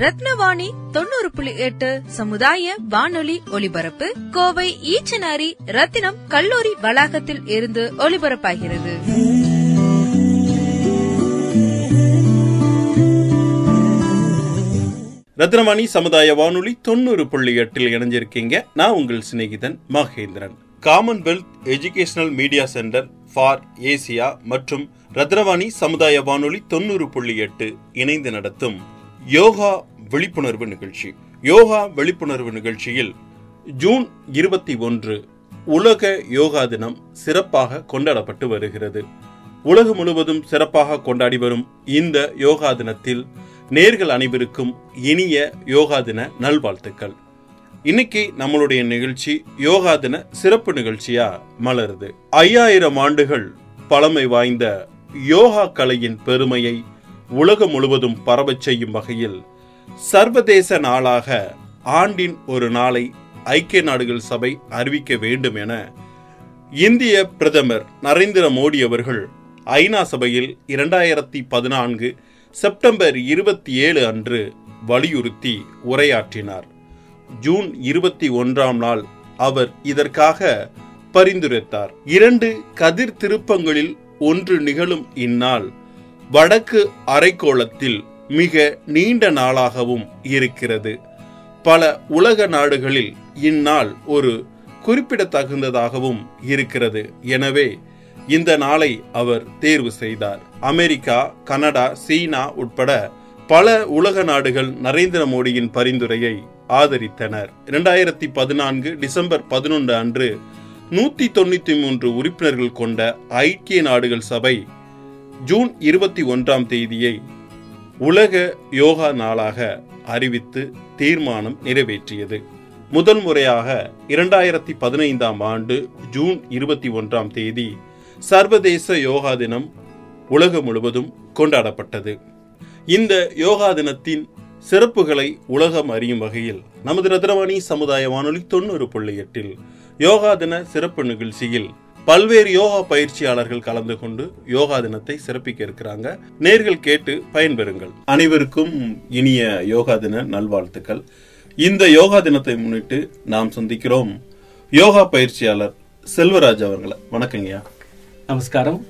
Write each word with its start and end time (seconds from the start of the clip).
ரத்னவாணி 0.00 0.68
தொண்ணூறு 0.92 1.30
புள்ளி 1.34 1.56
எட்டு 1.56 2.02
சமுதாய 2.06 2.76
வானொலி 2.88 3.42
ஒலிபரப்பு. 3.50 4.14
கோவை 4.30 4.76
ஈச்சனாரி 4.82 5.54
ரத்தினம் 5.66 6.14
கல்லூரி 6.28 6.68
வளாகத்தில் 6.80 7.46
இருந்து 7.46 7.92
ஒலிபரப்பாகிறது. 7.98 8.92
ரத்னவாணி 15.38 15.84
சமுதாய 15.84 16.34
வானொலி 16.34 16.78
தொண்ணூறு 16.82 17.28
புள்ளி 17.28 17.54
எட்டில் 17.54 17.98
இணைஞ்சிருக்கீங்க. 17.98 18.64
நான் 18.74 18.90
உங்கள் 18.90 19.22
சிநேகிதன் 19.32 19.78
Mahendran. 19.88 20.56
Commonwealth 20.82 21.46
educational 21.64 22.34
media 22.34 22.66
centre 22.66 23.08
for 23.34 23.64
Asia 23.80 24.42
மற்றும் 24.42 24.90
ரத்னவாணி 25.14 25.66
சமுதாய 25.66 26.22
வானொலி 26.22 26.62
தொண்ணூறு 26.68 27.08
புள்ளி 27.08 27.36
எட்டு 27.36 27.74
இணைந்து 27.92 28.30
நடத்தும் 28.30 28.98
யோகா 29.26 29.88
விழிப்புணர்வு 30.10 30.66
நிகழ்ச்சி. 30.66 31.08
யோகா 31.42 31.80
விழிப்புணர்வு 31.98 32.52
நிகழ்ச்சியில் 32.52 33.12
ஜூன் 33.76 34.04
இருபத்தி 34.32 34.74
ஒன்று 34.76 35.16
உலக 35.64 36.22
யோகா 36.28 36.62
தினம் 36.64 36.96
சிறப்பாக 37.12 37.82
கொண்டாடப்பட்டு 37.82 38.48
வருகிறது. 38.48 39.04
உலகம் 39.62 39.96
முழுவதும் 39.96 40.42
சிறப்பாக 40.42 41.00
கொண்டாடி 41.00 41.38
வரும் 41.38 41.64
இந்த 41.84 42.32
யோகா 42.36 42.72
தினத்தில் 42.72 43.26
நேர்கள் 43.70 44.12
அனைவருக்கும் 44.16 44.72
இனிய 45.10 45.52
யோகா 45.64 46.00
தின 46.00 46.28
நல்வாழ்த்துக்கள். 46.40 47.14
இன்னைக்கு 47.82 48.22
நம்மளுடைய 48.38 48.82
நிகழ்ச்சி 48.84 49.44
யோகா 49.58 49.96
தின 49.96 50.24
சிறப்பு 50.30 50.72
நிகழ்ச்சியா 50.72 51.28
மலருது. 51.64 52.10
ஐயாயிரம் 52.30 52.96
ஆண்டுகள் 52.96 53.46
பழமை 53.88 54.26
வாய்ந்த 54.26 54.88
யோகா 55.34 55.66
கலையின் 55.66 56.18
பெருமையை 56.24 56.84
உலகம் 57.30 57.70
முழுவதும் 57.70 58.18
பரவச் 58.22 58.60
செய்யும் 58.60 58.90
வகையில் 58.90 59.38
சர்வதேச 60.08 60.78
நாளாக 60.78 61.56
ஆண்டின் 61.82 62.36
ஒரு 62.46 62.70
நாளை 62.70 63.12
ஐக்கிய 63.44 63.82
நாடுகள் 63.82 64.20
சபை 64.20 64.58
அறிவிக்க 64.70 65.16
வேண்டும் 65.16 65.54
என 65.54 65.92
இந்திய 66.70 67.24
பிரதமர் 67.38 67.84
நரேந்திர 68.02 68.46
மோடி 68.50 68.84
அவர்கள் 68.84 69.28
ஐநா 69.64 70.02
சபையில் 70.02 70.58
இரண்டாயிரத்தி 70.66 71.40
பதினான்கு 71.48 72.16
செப்டம்பர் 72.50 73.16
இருபத்தி 73.16 73.72
ஏழு 73.72 74.06
அன்று 74.06 74.52
வலியுறுத்தி 74.86 75.64
உரையாற்றினார். 75.90 76.66
ஜூன் 77.40 77.82
இருபத்தி 77.82 78.30
ஒன்றாம் 78.30 78.76
நாள் 78.76 79.04
அவர் 79.36 79.72
இதற்காக 79.82 80.70
பரிந்துரைத்தார். 81.12 81.90
இரண்டு 82.04 82.60
கதிர் 82.74 83.16
திருப்பங்களில் 83.16 83.96
ஒன்று 84.18 84.60
நிகழும் 84.60 85.06
இந்நாள் 85.14 85.68
வடக்கு 86.30 86.90
அரைக்கோளத்தில் 87.06 88.04
மிக 88.38 88.78
நீண்ட 88.86 89.30
நாளாகவும் 89.30 90.04
இருக்கிறது. 90.22 90.92
பல 91.62 92.00
உலக 92.08 92.46
நாடுகளில் 92.46 93.12
இந்நாள் 93.48 93.90
ஒரு 94.06 94.32
குறிப்பிடத்தகுந்ததாகவும் 94.86 96.20
இருக்கிறது. 96.52 97.02
எனவே 97.36 97.78
இந்த 98.28 98.50
நாளை 98.56 98.92
அவர் 99.12 99.44
தேர்வு 99.58 99.92
செய்தார். 99.92 100.40
அமெரிக்கா 100.60 101.18
கனடா 101.44 101.94
சீனா 101.94 102.42
உட்பட 102.52 102.90
பல 103.46 103.86
உலக 103.86 104.22
நாடுகள் 104.22 104.70
நரேந்திர 104.82 105.22
மோடியின் 105.26 105.70
பரிந்துரையை 105.70 106.34
ஆதரித்தனர். 106.68 107.50
இரண்டாயிரத்தி 107.66 108.26
பதினான்கு 108.32 108.90
டிசம்பர் 108.98 109.46
பதினொன்று 109.46 109.94
அன்று 109.94 110.28
நூத்தி 110.90 111.26
தொண்ணூத்தி 111.38 111.74
மூன்று 111.82 112.08
உறுப்பினர்கள் 112.16 112.72
கொண்ட 112.72 113.00
ஐக்கிய 113.28 113.80
நாடுகள் 113.82 114.24
சபை 114.30 114.54
ஜூன் 115.44 115.70
இருபத்தி 115.78 116.22
ஒன்றாம் 116.22 116.66
தேதியை 116.66 117.14
உலக 118.08 118.34
யோகா 118.70 119.12
நாளாக 119.12 119.82
அறிவித்து 120.06 120.72
தீர்மானம் 120.96 121.56
நிறைவேற்றியது. 121.64 122.38
முதல் 122.90 123.20
முறையாக 123.22 123.90
இரண்டாயிரத்தி 124.08 124.72
பதினைந்தாம் 124.78 125.40
ஆண்டு 125.40 125.88
ஜூன் 126.10 126.38
இருபத்தி 126.48 126.88
ஒன்றாம் 126.88 127.30
தேதி 127.30 127.76
சர்வதேச 128.18 128.98
யோகா 128.98 129.34
தினம் 129.34 129.72
உலகம் 130.28 130.64
முழுவதும் 130.64 131.12
கொண்டாடப்பட்டது. 131.34 132.14
இந்த 132.86 133.32
யோகா 133.36 133.72
தினத்தின் 133.72 134.28
சிறப்புகளை 134.70 135.28
உலகம் 135.46 135.88
அறியும் 135.88 136.18
வகையில் 136.18 136.62
நமது 136.84 137.08
ரத்னவாணி 137.08 137.56
சமுதாய 137.56 138.08
வானொலி 138.10 138.46
தொண்ணூறு 138.46 138.88
புள்ளி 138.88 139.16
எட்டில் 139.16 139.52
யோகா 139.98 140.34
தின 140.34 140.64
சிறப்பு 140.64 141.04
நிகழ்ச்சியில் 141.04 141.70
பல்வேறு 142.08 142.50
யோகா 142.52 142.78
பயிற்சியாளர்கள் 142.82 143.66
கலந்து 143.66 143.94
கொண்டு 143.98 144.24
யோகா 144.54 144.76
தினத்தை 144.84 145.14
சிறப்பிக்க 145.26 145.60
இருக்கிறாங்க. 145.66 146.06
நேர்கள் 146.46 146.78
கேட்டு 146.86 147.12
பயன்பெறுங்கள். 147.34 147.92
அனைவருக்கும் 148.04 148.72
இனிய 149.18 149.42
யோகா 149.72 149.96
தின 149.96 150.22
நல்வாழ்த்துக்கள். 150.34 151.02
இந்த 151.66 151.82
யோகா 151.88 152.20
தினத்தை 152.20 152.54
முன்னிட்டு 152.62 152.98
நாம் 153.34 153.50
சந்திக்கிறோம் 153.56 154.12
யோகா 154.70 155.02
பயிற்சியாளர் 155.14 155.74
செல்வராஜ் 156.16 156.64
அவர்களை. 156.68 156.96
வணக்கங்கய்யா 157.12 157.60
நமஸ்காரம். 158.26 158.80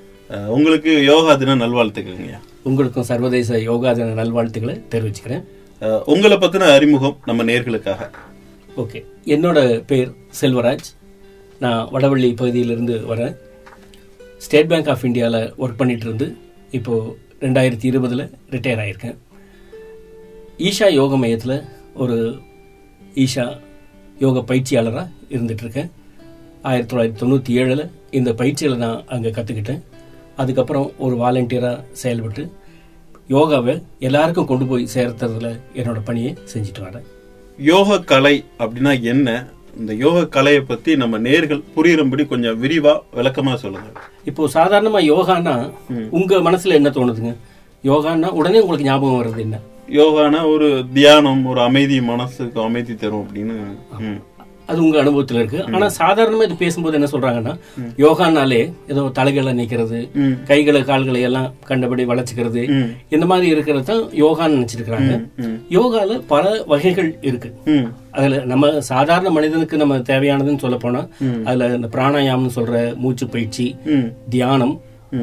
உங்களுக்கு 0.56 0.92
யோகா 1.04 1.34
தின 1.34 1.56
நல்வாழ்த்துக்கள்ங்கய்யா 1.65 2.41
உங்களுக்கும் 2.62 3.09
சர்வதேச 3.10 3.60
யோகா 3.60 3.92
தின 3.92 4.15
நல்வாழ்த்துக்களை 4.22 4.77
தெரிவிச்சுக்கிறேன். 4.94 5.44
உங்களை 6.15 6.37
பத்தின 6.37 6.71
அறிமுகம் 6.77 7.19
நம்ம 7.28 7.44
நேர்களுக்காக. 7.50 8.09
ஓகே. 8.77 8.98
என்னோட 9.34 9.59
பேர் 9.91 10.10
செல்வராஜ். 10.41 10.88
நான் 11.60 11.88
வடவள்ளி 11.93 12.37
பகுதியிலிருந்து 12.37 12.94
வரேன். 13.10 13.34
ஸ்டேட் 14.38 14.69
பேங்க் 14.69 14.88
ஆஃப் 14.88 15.04
இந்தியாவில் 15.04 15.53
ஒர்க் 15.59 15.81
பண்ணிகிட்டு 15.81 16.06
இருந்து 16.09 16.37
இப்போது 16.71 17.16
ரெண்டாயிரத்தி 17.41 17.84
இருபதில் 17.84 18.31
ரிட்டையர் 18.50 18.82
ஆகியிருக்கேன் 18.82 19.19
ஈஷா 20.59 20.88
யோக 20.93 21.16
மையத்தில் 21.16 21.65
ஒரு 21.94 22.16
ஈஷா 23.15 23.47
யோக 24.19 24.41
பயிற்சியாளராக 24.41 25.10
இருந்துகிட்ருக்கேன் 25.31 25.91
ஆயிரத்தி 26.62 26.97
தொள்ளாயிரத்தி 26.97 27.21
தொண்ணூற்றி 27.21 27.53
ஏழில் 27.60 27.91
இந்த 28.10 28.34
பயிற்சியில் 28.34 28.77
நான் 28.77 29.04
அங்கே 29.06 29.31
கற்றுக்கிட்டேன் 29.31 29.82
அதுக்கப்புறம் 30.37 30.92
ஒரு 30.98 31.16
வாலண்டியராக 31.16 31.84
செயல்பட்டு 31.92 32.42
யோகாவை 33.28 33.82
எல்லாருக்கும் 33.98 34.47
கொண்டு 34.47 34.66
போய் 34.66 34.88
சேர்த்துறதுல 34.94 35.48
என்னோடய 35.75 36.04
பணியை 36.04 36.37
செஞ்சுட்டு 36.53 36.82
வரேன். 36.82 37.06
யோக 37.59 38.00
கலை 38.00 38.44
அப்படின்னா 38.59 39.03
என்ன? 39.03 39.28
இந்த 39.78 39.94
யோக 39.94 40.26
கலையை 40.26 40.60
பத்தி 40.60 40.97
நம்ம 40.97 41.19
நேர்கள் 41.19 41.62
புரியும்படி 41.75 42.26
கொஞ்சம் 42.26 42.62
விரிவா 42.62 43.00
விளக்கமா 43.16 43.54
சொல்லுங்க. 43.54 43.88
இப்போ 44.25 44.48
சாதாரணமா 44.54 45.00
யோகான்னா 45.12 45.70
உங்க 46.10 46.36
மனசுல 46.36 46.72
என்ன 46.72 46.88
தோணுதுங்க? 46.88 47.36
யோகான்னா 47.84 48.28
உடனே 48.30 48.60
உங்களுக்கு 48.60 48.88
ஞாபகம் 48.88 49.22
வர்றது 49.22 49.38
என்ன? 49.38 49.60
யோகானா 49.88 50.53
ஒரு 50.53 50.84
தியானம் 50.92 51.47
ஒரு 51.47 51.60
அமைதி 51.60 52.00
மனசுக்கு 52.00 52.60
அமைதி 52.60 52.94
தரும் 52.94 53.28
அப்படின்னு. 53.28 53.56
அது 54.70 54.78
உங்க 54.82 54.96
அனுபவத்துல 55.00 55.40
இருக்கு 55.40 55.60
ஆனா 55.70 55.86
சாதாரணமா 55.96 56.42
இது 56.42 56.56
பேசும்போது 56.56 56.98
என்ன 56.98 57.08
சொல்றாங்கன்னா 57.12 57.52
யோகானாலே 57.98 58.60
ஏதோ 58.88 59.02
தலைகளை 59.14 59.52
நிக்கிறது 59.52 59.98
ம். 60.16 60.34
கைகளை 60.44 60.82
கால்களை 60.82 61.22
எல்லாம் 61.22 61.48
கண்டபடி 61.64 62.04
வளைச்சுக்கிறது. 62.04 62.62
இந்த 63.12 63.26
மாதிரி 63.26 63.48
இருக்கிறது 63.48 63.84
தான் 63.84 64.02
யோகான்னு 64.20 64.56
நினைச்சிருக்கிறாங்க. 64.56 65.12
யோகால 65.70 66.18
பல 66.28 66.44
வகைகள் 66.66 67.10
இருக்கு. 67.22 67.50
அதுல 68.14 68.38
நம்ம 68.44 68.70
சாதாரண 68.88 69.30
மனிதனுக்கு 69.30 69.76
நம்ம 69.76 69.98
தேவையானதுன்னு 70.08 70.64
சொல்ல 70.64 70.78
போனா 70.78 71.02
அதுல 71.44 71.68
இந்த 71.74 71.88
பிராணாயாமம்னு 71.88 72.56
சொல்ற 72.56 72.74
மூச்சு 72.96 73.26
பயிற்சி. 73.28 73.66
தியானம் 74.28 74.76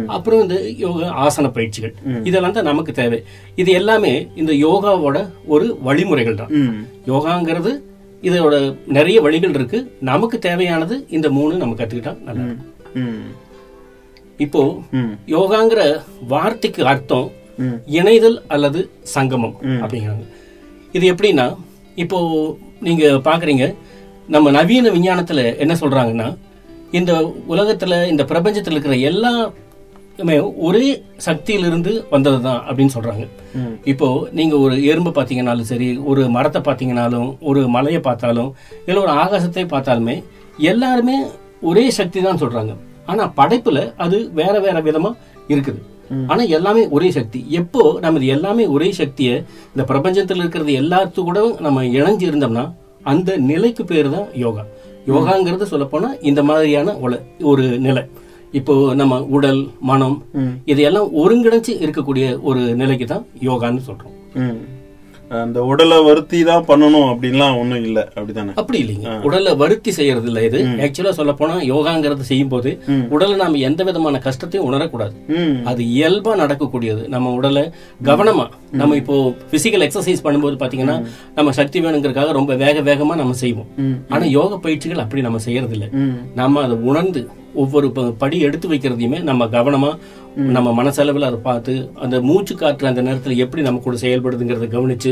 அப்புறம் 0.09 0.41
இந்த 0.41 0.55
யோகா 0.79 1.09
ஆசன 1.23 1.49
பயிற்சிகள் 1.51 1.93
இதெல்லாம் 2.23 2.55
தான் 2.55 2.65
நமக்கு 2.65 2.91
தேவை 2.93 3.19
இது 3.57 3.71
எல்லாமே 3.71 4.11
இந்த 4.35 4.53
யோகாவோட 4.63 5.17
ஒரு 5.47 5.67
வழிமுறைகள் 5.81 6.41
தான். 6.41 6.51
யோகாங்கிறது 7.07 7.71
இதோட 8.23 8.55
நிறைய 8.87 9.21
வழிகள் 9.21 9.49
இருக்கு 9.49 9.79
நமக்கு 10.01 10.39
தேவையானது 10.39 11.05
இந்த 11.09 11.29
மூணு 11.29 11.57
நம்ம 11.57 11.75
கத்துக்கிட்டா 11.75 12.15
நல்லா. 12.25 12.45
இப்போ. 14.39 14.61
யோகாங்கிற 15.27 15.81
வார்த்தைக்கு 16.27 16.85
அர்த்தம். 16.85 17.27
இணைதல் 17.91 18.43
அல்லது 18.47 18.79
சங்கமம் 19.11 19.55
அப்படிங்கிறாங்க 19.81 20.25
இது 20.93 21.13
எப்படின்னா 21.13 21.45
இப்போ 21.95 22.17
நீங்க 22.79 23.05
பாக்குறீங்க 23.23 23.65
நம்ம 24.27 24.51
நவீன 24.51 24.89
விஞ்ஞானத்துல 24.89 25.57
என்ன 25.57 25.73
சொல்றாங்கன்னா 25.73 26.27
இந்த 26.91 27.11
உலகத்துல 27.47 28.07
இந்த 28.09 28.23
பிரபஞ்சத்துல 28.23 28.71
இருக்கிற 28.71 28.95
எல்லாமே 29.03 29.45
ஒரே 30.67 30.87
சக்தியிலிருந்து 31.25 31.91
வந்ததுதான் 32.13 32.61
அப்படின்னு 32.67 32.93
சொல்றாங்க. 32.95 33.25
இப்போ 33.91 34.07
நீங்க 34.37 34.55
ஒரு 34.65 34.75
எறும்பு 34.91 35.11
பாத்தீங்கன்னாலும் 35.17 35.69
சரி 35.71 35.87
ஒரு 36.11 36.21
மரத்தை 36.35 36.61
பாத்தீங்கன்னாலும் 36.67 37.29
ஒரு 37.49 37.61
மலையை 37.75 38.01
பார்த்தாலும் 38.07 38.49
இல்ல 38.87 38.97
ஒரு 39.05 39.13
ஆகாசத்தை 39.23 39.65
பார்த்தாலுமே 39.73 40.15
எல்லாருமே 40.71 41.17
ஒரே 41.71 41.85
சக்தி 41.99 42.21
தான் 42.27 42.41
சொல்றாங்க. 42.43 42.73
ஆனா 43.11 43.25
படைப்புல 43.39 43.79
அது 44.05 44.17
வேற 44.39 44.55
வேற 44.65 44.77
விதமா 44.87 45.11
இருக்குது. 45.53 45.79
ஆனா 46.31 46.43
எல்லாமே 46.57 46.83
ஒரே 46.97 47.09
சக்தி. 47.17 47.39
எப்போ 47.61 47.81
நம்ம 48.03 48.19
இது 48.19 48.27
எல்லாமே 48.35 48.65
ஒரே 48.75 48.89
சக்தியை 48.99 49.35
இந்த 49.73 49.83
பிரபஞ்சத்துல 49.91 50.43
இருக்கிறது 50.43 50.73
எல்லாத்து 50.81 51.19
கூட 51.29 51.39
நம்ம 51.65 51.83
இணைஞ்சு 51.99 52.25
இருந்தோம்னா 52.29 52.65
அந்த 53.11 53.31
நிலைக்கு 53.49 53.83
பேரு 53.91 54.09
தான் 54.15 54.29
யோகா. 54.45 54.63
யோகாங்கிறது 55.11 55.65
சொல்ல 55.73 55.85
போனா 55.91 56.09
இந்த 56.29 56.41
மாதிரியான 56.47 56.95
ஒரு 57.51 57.65
நிலை. 57.85 58.03
இப்போ 58.59 58.73
நம்ம 59.01 59.19
உடல் 59.37 59.61
மனம் 59.89 60.17
இதையெல்லாம் 60.71 61.11
ஒருங்கிணைச்சு 61.23 61.75
இருக்கக்கூடிய 61.85 62.25
ஒரு 62.49 62.63
நிலைக்கு 62.81 63.07
தான் 63.13 63.27
யோகான்னு 63.49 63.87
சொல்றோம். 63.91 64.15
அந்த 65.39 65.59
உடலை 65.69 65.95
வருத்தி 66.07 66.37
தான் 66.49 66.65
பண்ணணும் 66.67 67.07
அப்படின்லாம் 67.09 67.55
ஒண்ணும் 67.61 67.85
இல்ல 67.87 67.99
அப்படிதானே 68.17 68.51
அப்படி 68.59 68.77
இல்லைங்க. 68.83 69.15
உடலை 69.27 69.51
வருத்தி 69.61 69.91
செய்யறது 69.97 70.27
இல்ல 70.29 70.43
இது. 70.47 70.59
ஆக்சுவலா 70.85 71.11
சொல்ல 71.17 71.31
போனா 71.39 71.55
யோகாங்கிறது 71.71 72.27
செய்யும் 72.29 72.51
போது 72.53 72.71
உடலை 73.15 73.35
நாம 73.41 73.59
எந்த 73.69 73.83
விதமான 73.87 74.21
கஷ்டத்தையும் 74.27 74.67
உணரக்கூடாது. 74.69 75.15
அது 75.71 75.81
இயல்பா 75.95 76.33
நடக்கக்கூடியது. 76.43 77.03
நம்ம 77.15 77.33
உடலை 77.39 77.63
கவனமா 78.09 78.45
நம்ம 78.81 78.95
இப்போ 79.01 79.17
பிசிக்கல் 79.53 79.85
எக்ஸசைஸ் 79.87 80.25
பண்ணும்போது 80.27 80.57
பாத்தீங்கன்னா 80.63 80.97
நம்ம 81.39 81.51
சக்தி 81.59 81.81
வேணுங்கிறதுக்காக 81.85 82.37
ரொம்ப 82.39 82.55
வேக 82.63 82.81
வேகமா 82.89 83.17
நம்ம 83.23 83.35
செய்வோம். 83.43 83.69
ஆனா 84.13 84.25
யோக 84.37 84.59
பயிற்சிகள் 84.67 85.03
அப்படி 85.05 85.25
நம்ம 85.27 85.41
செய்யறது 85.47 85.75
இல்ல. 85.79 85.89
நம்ம 86.41 86.63
அதை 86.67 86.77
உணர்ந்து 86.91 87.23
ஒவ்வொரு 87.53 87.87
படி 88.17 88.39
எடுத்து 88.39 88.69
வைக்கிறதையுமே 88.69 89.19
நம்ம 89.21 89.45
கவனமா 89.45 89.91
நம்ம 90.55 90.83
மனசளவில் 90.83 91.27
அதை 91.27 91.39
பார்த்து 91.43 91.73
அந்த 91.95 92.21
மூச்சு 92.21 92.55
காற்று 92.55 92.87
அந்த 92.87 93.01
நேரத்துல 93.01 93.35
எப்படி 93.35 93.61
நம்ம 93.61 93.79
கூட 93.79 93.97
செயல்படுதுங்கிறத 93.97 94.67
கவனிச்சு 94.75 95.11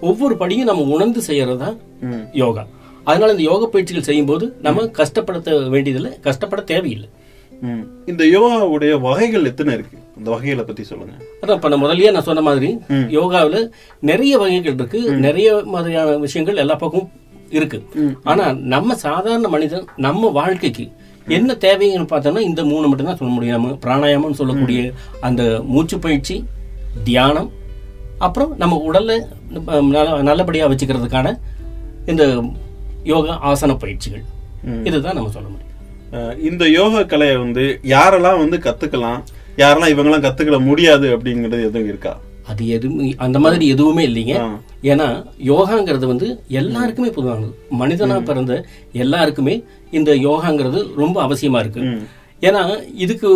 ஒவ்வொரு 0.00 0.36
படியும் 0.36 0.70
நம்ம 0.70 0.82
உணர்ந்து 0.82 1.22
செய்யறதுதான் 1.28 1.78
யோகா. 2.32 2.66
அதனால 3.04 3.32
இந்த 3.32 3.42
யோக 3.42 3.66
பயிற்சிகள் 3.66 4.08
செய்யும்போது 4.08 4.56
நம்ம 4.62 4.84
கஷ்டப்படுத்த 4.98 5.68
வேண்டியதில்லை 5.68 6.12
கஷ்டப்பட 6.20 6.62
தேவையில்லை. 6.62 7.08
இந்த 8.06 8.24
யோகாவுடைய 8.24 8.92
வகைகள் 9.00 9.44
எத்தனை 9.44 9.74
இருக்கு? 9.74 9.96
அந்த 10.16 10.28
வகைகளை 10.30 10.64
பத்தி 10.64 10.82
சொல்லுங்க. 10.82 11.14
அதான் 11.42 11.54
இப்ப 11.54 11.68
நான் 11.68 11.82
முதல்லயே 11.84 12.12
நான் 12.12 12.22
சொன்ன 12.22 12.40
மாதிரி 12.40 12.78
யோகாவுல 13.18 13.58
நிறைய 14.00 14.38
வகைகள் 14.38 14.74
இருக்கு 14.74 15.00
நிறைய 15.26 15.62
மாதிரியான 15.64 16.16
விஷயங்கள் 16.16 16.56
எல்லா 16.56 16.74
பக்கமும் 16.74 17.10
இருக்கு. 17.50 17.80
ஆனா 18.24 18.52
நம்ம 18.52 18.94
சாதாரண 18.94 19.48
மனிதன் 19.48 19.86
நம்ம 19.96 20.28
வாழ்க்கைக்கு 20.28 20.86
என்ன 21.30 21.56
தேவைன்னு 21.60 22.06
பார்த்தோம்னா 22.12 22.38
இந்த 22.40 22.64
மூணு 22.64 22.88
மட்டும் 22.88 23.06
தான் 23.06 23.16
சொல்ல 23.16 23.34
முடியும். 23.34 23.56
நம்ம 23.56 23.78
பிராணாயாமம் 23.86 24.32
சொல்லக்கூடிய 24.32 24.92
அந்த 25.20 25.62
மூச்சு 25.64 25.98
பயிற்சி 25.98 26.44
தியானம் 27.04 27.50
அப்புறம் 28.18 28.56
நம்ம 28.56 28.82
உடல்ல 28.88 29.20
நம்ம 29.48 29.80
நல்ல- 29.80 30.22
நல்லபடியா 30.22 30.66
வச்சுக்கிறதுக்கான 30.68 31.38
இந்த 32.06 32.44
யோகா 33.04 33.52
ஆசன 33.52 33.78
பயிற்சிகள். 33.78 34.22
இதுதான் 34.84 35.14
நம்ம 35.14 35.30
சொல்ல 35.30 35.48
முடியும். 35.48 35.68
இந்த 36.52 36.68
யோகா 36.68 37.02
கலையை 37.02 37.36
வந்து 37.36 37.80
யாரெல்லாம் 37.82 38.38
வந்து 38.38 38.56
கத்துக்கலாம் 38.56 39.20
யாரெல்லாம் 39.56 39.92
இவங்கெல்லாம் 39.92 40.26
கத்துக்கிட 40.26 40.64
முடியாது 40.64 41.16
அப்படிங்கிறது 41.16 41.58
எதுவும் 41.68 41.84
இருக்கா? 41.84 42.20
அது 42.46 42.68
எதுவுமே 42.68 43.14
அந்த 43.16 43.38
மாதிரி 43.38 43.66
எதுவுமே 43.68 44.06
இல்லைங்க. 44.06 44.34
ஏன்னா 44.82 45.06
யோகாங்கிறது 45.44 46.06
வந்து 46.06 46.40
எல்லாருக்குமே 46.48 47.08
பொதுவானது. 47.08 47.54
மனிதனா 47.80 48.20
பிறந்த 48.20 48.64
எல்லாருக்குமே 48.92 49.54
இந்த 49.98 50.10
யோகாங்கிறது 50.26 50.80
ரொம்ப 51.02 51.16
அவசியமா 51.26 51.60
இருக்கு. 51.64 51.82
ஏன்னா 52.48 52.62
இதுக்கு 53.04 53.30